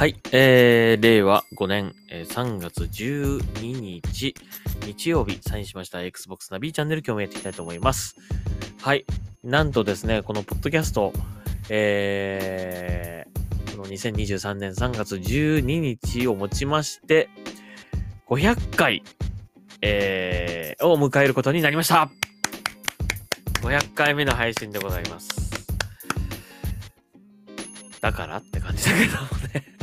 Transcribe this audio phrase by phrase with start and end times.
[0.00, 4.34] はい、えー、令和5年、えー3月12日、
[4.86, 8.16] 日曜日、サインしました Xbox ナビチャンネル今日もやっていきたいと思います。
[8.80, 9.04] はい、
[9.44, 11.12] なんとですね、このポッドキャスト、
[11.68, 17.28] えー、この2023年3月12日をもちまして、
[18.26, 19.02] 500回、
[19.82, 22.10] えー、を迎えることになりました。
[23.60, 25.28] 500回目の配信でございます。
[28.00, 29.79] だからって感じだけどもね。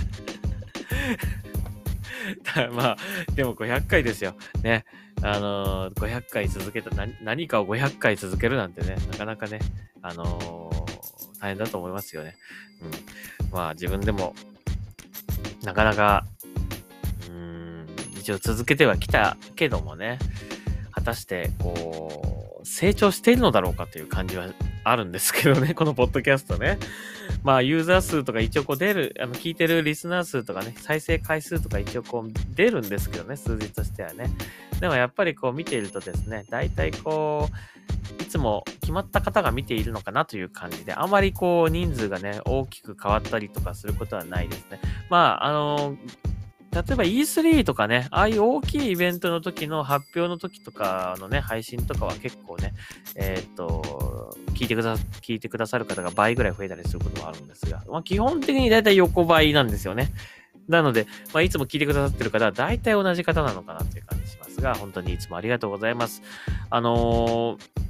[2.73, 2.97] まあ、
[3.35, 4.35] でも500回ですよ。
[4.61, 4.85] ね。
[5.21, 9.59] あのー500回続けた何、かを500回続けるなんてね、なかなかね、
[10.01, 10.87] あのー
[11.39, 12.35] 大変だと思いますよね。
[12.81, 13.51] うん。
[13.51, 14.33] まあ、自分でも、
[15.63, 16.25] なかなか、
[17.29, 17.85] うん、
[18.19, 20.17] 一応続けてはきたけどもね、
[20.91, 24.47] 果たして、こう、成長しているのだろうかという感じは
[24.89, 26.77] あるんですけどね、 このポッドキャストね。
[27.43, 34.29] まあ、ユーザー数とか一応こう出る、あの、聞いてるリスナー数とかね、再生回数とか一応こう出るんですけどね、数字としてはね。
[34.79, 37.49] でもやっぱりこう見ているとですね、大体こ
[38.19, 44.79] う、いつも決まった方が見ているのかなという感じで、あまりこう人数がね、大きく変わったりとかすることはないですね。
[45.09, 45.95] まあ、あの
[46.71, 52.73] 例えば E3 とかね、ああいう大きいイベントの時の発表の時とかのね、配信とかは結構ね、
[53.15, 60.11] えーっと、聞いてくだ、聞いてくださる方が倍ぐらい増えたりすることもあるんですが、まあ基本的に大体横ばいなんですよね。
[60.67, 66.21] なので、まあいつも聞いてくださってる方は大体同じ方なのかなっていう感じしますが、本当にいつもありがとうございます。
[66.69, 67.87] あのー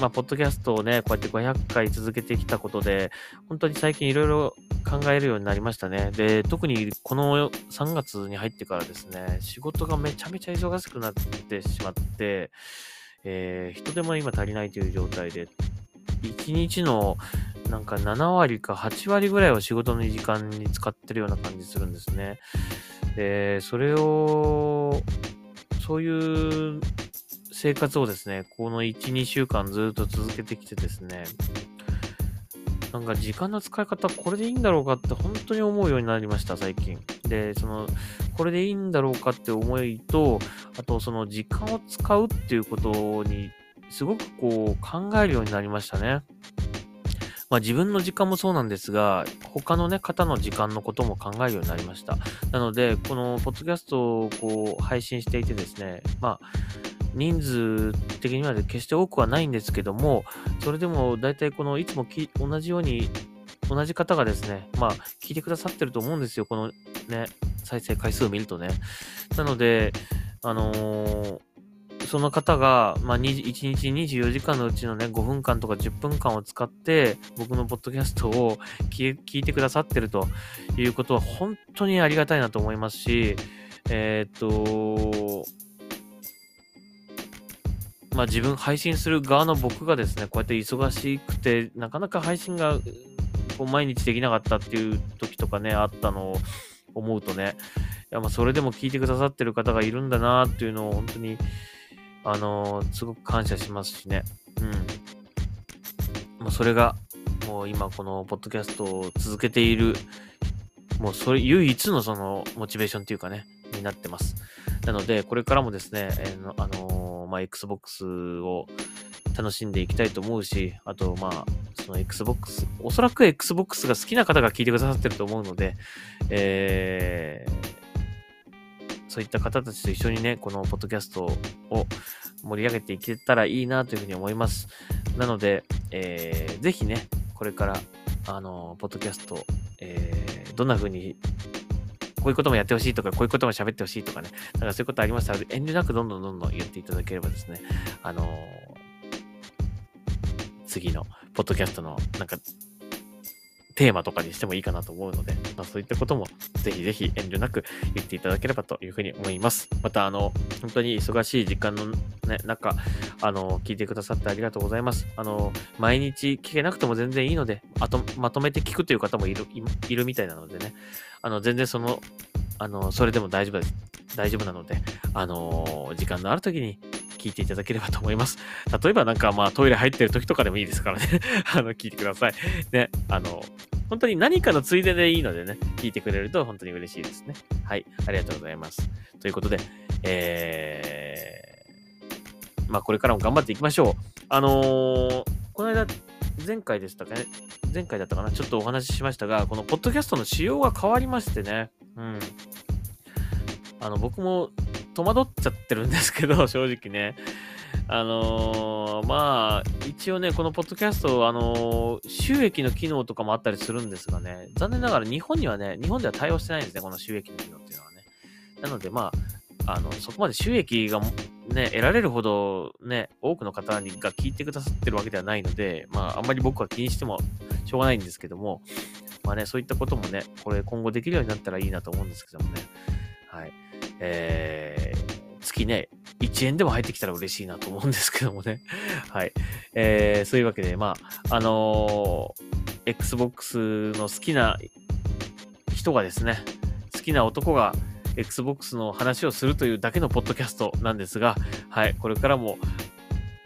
[0.00, 3.10] まあ、ポッドキャストをね、こうやって500回続けてきたことで、
[3.48, 4.54] 本当に最近いろいろ
[4.88, 6.10] 考えるようになりましたね。
[6.12, 12.50] で、特にこの3月に入ってからですね、仕事がめちゃめちゃ忙しくなってしまって、
[13.24, 15.48] えー人手も今足りないという状態で、
[16.22, 17.18] 1日の
[17.70, 22.38] なんか7割か8割ぐらいを仕事の時間に使ってるような感じするんですね。
[23.16, 25.02] で、それを、
[25.84, 26.80] そういう
[27.52, 31.24] 生活をですね、この1、2週間ずっと続けてきてですね、
[32.92, 36.98] なんか時間の使い方これでいいんだろうかって本当に思うようになりました、最近。
[37.28, 37.86] で、その、
[38.36, 40.38] これでいいんだろうかって思いと、
[40.78, 43.50] あとその時間を使うっていうことに、
[43.90, 46.22] すごくこう考えるようになりましたね。
[47.50, 52.18] まあ自分の時間もそうなんですが、他のね、方の時間のことも考えるようになりました。
[52.52, 56.40] なので、このポッドキャストをこう配信していてですね、まあ、
[57.18, 60.24] 人数的には決して多くはないんですけども、
[60.60, 63.10] それでも大体このいつもき同じように、
[63.68, 64.92] 同じ方がですね、まあ、
[65.22, 66.68] 聞いてくださってると思うんですよ、この
[67.08, 67.26] ね、
[67.64, 68.68] 再生回数を見るとね。
[69.36, 69.92] なので、
[70.42, 71.40] あのー
[72.08, 78.56] その方が、まあ、1日24時間のうちのね、5分間とか10分間を使って、僕のポッドキャストを
[78.90, 80.26] 聞いてくださってると
[80.78, 83.36] いうことは、本当にありがたいなと思いますし、
[83.90, 85.44] えーっと、
[88.18, 92.74] まあ自分配信する側の僕がですね、こうやって忙しくて、なかなか配信が
[93.56, 96.38] こう毎日できなかったっていう時とかね、あったのを
[96.94, 97.54] 思うとね、
[98.10, 101.38] いやまあそれでも聞いてくださってる方がいるんだなっていうのを本当に、
[102.24, 104.24] あのーすごく感謝しますしね。
[104.62, 104.64] う
[106.40, 106.42] ん。
[106.42, 106.96] もうそれが、
[107.46, 109.94] もう今このポッドキャストを続けている、
[110.98, 114.34] もうそれ唯一のそのモチベーションっていうかね、になってます。
[114.84, 118.04] なので、これからもですね、えーのあのーまあ、Xbox
[118.40, 118.66] を
[119.36, 121.44] 楽しんでいきたいと思うし、あと、まあ、
[121.82, 125.76] その Xbox、おそらく Xbox が好きな方が聞いてくださってると思うので、
[126.30, 127.78] えー
[129.10, 131.24] そういった方たちと一緒にね、このポッドキャスト
[131.70, 131.86] を
[132.44, 134.68] 盛り上げていけたらいいなというふうに思います。
[135.16, 137.80] なので、えーぜひね、これから、
[138.26, 139.44] あの、ポッドキャスト、
[139.80, 141.16] えーどんな風に、
[142.20, 147.60] こういうこともやってほしいとか、こういうことも喋ってほしいとかね、なんかそういうことありましたら、遠慮なくどんどんどんどん言っていただければですね、
[148.02, 148.28] あの
[150.66, 151.04] 次の
[151.34, 152.36] ポッドキャストの、なんか、
[153.78, 157.62] テーマとかにしてもいいかなと思うので、まあ、そういったこともぜひぜひ遠慮なく
[157.94, 159.68] 言っていただければというふうに思います。
[159.84, 162.74] また、あの、本当に忙しい時間の、ね、中、
[163.22, 165.06] あの、聞いてくださってありがとうございます。
[165.16, 170.74] あの、毎日聞けなくても全然いいので、あと、まとめて聞くという方もいる、いいるみたいなのでね、
[171.22, 172.00] あの、全然その、
[172.58, 173.74] あの、それでも大丈夫です。
[174.16, 174.82] 大丈夫なので、
[175.14, 176.80] あの、時間のある時に
[177.18, 178.38] 聞いていただければと思います。
[178.82, 181.06] 例えばなんかまあトイレ入ってる時とかでもいいですからね。
[181.52, 182.34] あの、聞いてください。
[182.72, 183.44] ね、あの、
[183.90, 187.34] 本当に何かのついででいいのでね、聞いてくれると本当に嬉しいですね。
[187.64, 188.88] はい、ありがとうございます。
[189.20, 189.58] ということで、
[190.02, 193.94] えー、まあこれからも頑張っていきましょう。
[194.28, 195.86] あのーこの間、
[196.46, 197.26] 前回でしたかね、
[197.74, 202.20] 前回だったかな、ちょっとお話ししましたが、このポッドキャストの仕様が変わりましてね、うん。
[203.80, 204.50] あの、僕も
[204.98, 207.14] 戸惑っちゃってるんですけど、 正直ね。
[207.86, 218.02] あのー、まあ、一応ね、このポッドキャスト、あのー、収益の機能とかもあったりするんですがね、残念ながら日本にはね、日本では対応してないんですね、この収益の機能っていうのはね。
[218.60, 219.12] なので、ま
[219.66, 221.00] あ、あの、そこまで収益が
[221.48, 227.18] ね、得られるほどね、多くの方にが聞いてくださってるわけではないので、まあ、あんまり僕は気にしても
[227.66, 228.62] しょうがないんですけども、
[229.22, 232.62] まあね、そういったこともね、これ今後できるようになったらいいなと思うんですけどもね。
[233.28, 233.52] はい。
[234.00, 235.88] えー、月ね、
[236.20, 238.62] 1円でも入ってきたら嬉しいなと思うんですけどもね。
[239.10, 239.32] はい。
[239.74, 240.96] えー、そういうわけで、ま
[241.30, 244.58] あ、あのー、Xbox の好きな
[245.74, 246.42] 人がですね、
[246.94, 247.72] 好きな男が
[248.16, 251.36] Xbox の話をするというだけのポッドキャストなんですが、
[251.68, 252.58] はい、これからも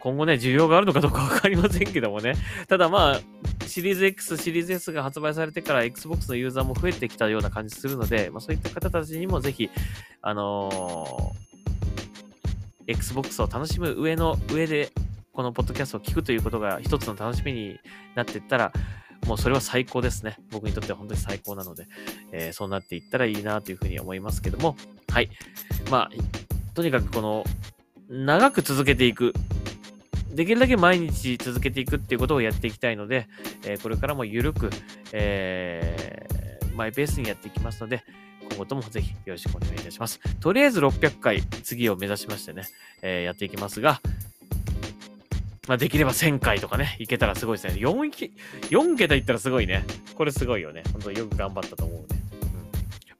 [0.02, 2.34] 今後ね、需要があるのかどうかわかりませんけどもね。
[2.66, 3.20] ただまあ、
[3.72, 9.70] シリーズ X、シリーズ S が発売されてから Xbox のユーザーも増えてきたような感じするので、まあそういった方たちにもぜひ、
[10.20, 14.92] あのー、Xbox を楽しむ上の上で、
[15.32, 17.80] このポッドキャストを聞くということが一つの楽しみに
[18.14, 18.72] なっていったら、
[19.26, 20.36] もうそれは最高ですね。
[20.50, 21.86] 僕にとっては本当に最高なので、
[22.32, 24.76] えー、そうなっていったらいいなというふうに思いますけども、
[25.08, 25.30] はい。
[25.90, 27.44] まあ、とにかくこの、
[28.10, 29.32] 長く続けていく。
[30.32, 33.28] できるだけ毎日続けていくっていうことをやっていきたいので、
[33.64, 34.70] えー、これからも緩く、
[35.12, 38.02] えー、マイペースにやっていきますので、
[38.48, 40.20] 今後ともぜひよろしくお願いいたします。
[40.40, 42.64] とりあえず600回次を目指しましてね、
[43.02, 44.00] えー、やっていきますが、
[45.68, 47.80] まあ、できれば1000回とかね、いけたらすごいですね。
[47.80, 48.30] 4,
[48.70, 49.84] 4桁いったらすごいね。
[50.14, 50.82] これすごいよね。
[50.92, 52.20] 本当によく頑張ったと思うね。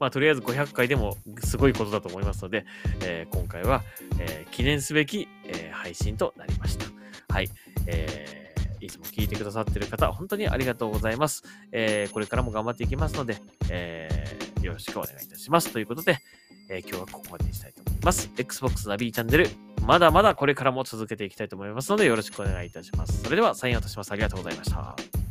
[0.01, 2.67] まあ、とりあえず500回でもすごいことだと思いますので、
[3.05, 3.83] えー、今回は、
[4.19, 6.92] えー、記念すべき、えー、配信となりました。
[7.33, 7.49] はい。
[7.87, 11.43] えー、いつも聞いてくださってる方、本当にありがとうございます。
[11.73, 13.39] えー、これからも頑張っていきますので、
[13.71, 15.73] えー、よろしくお願いいたします。
[15.73, 16.19] ということで、
[16.69, 18.31] えー、今日はここまでにしたいと思います。
[18.37, 19.49] Xbox ナビーチャンネル、
[19.87, 23.23] まだまだこれからも続けていきたいと思いますので、よろしくお願いいたします。
[23.23, 24.13] それでは、サインをいたします。
[24.13, 25.22] ありがとうございました。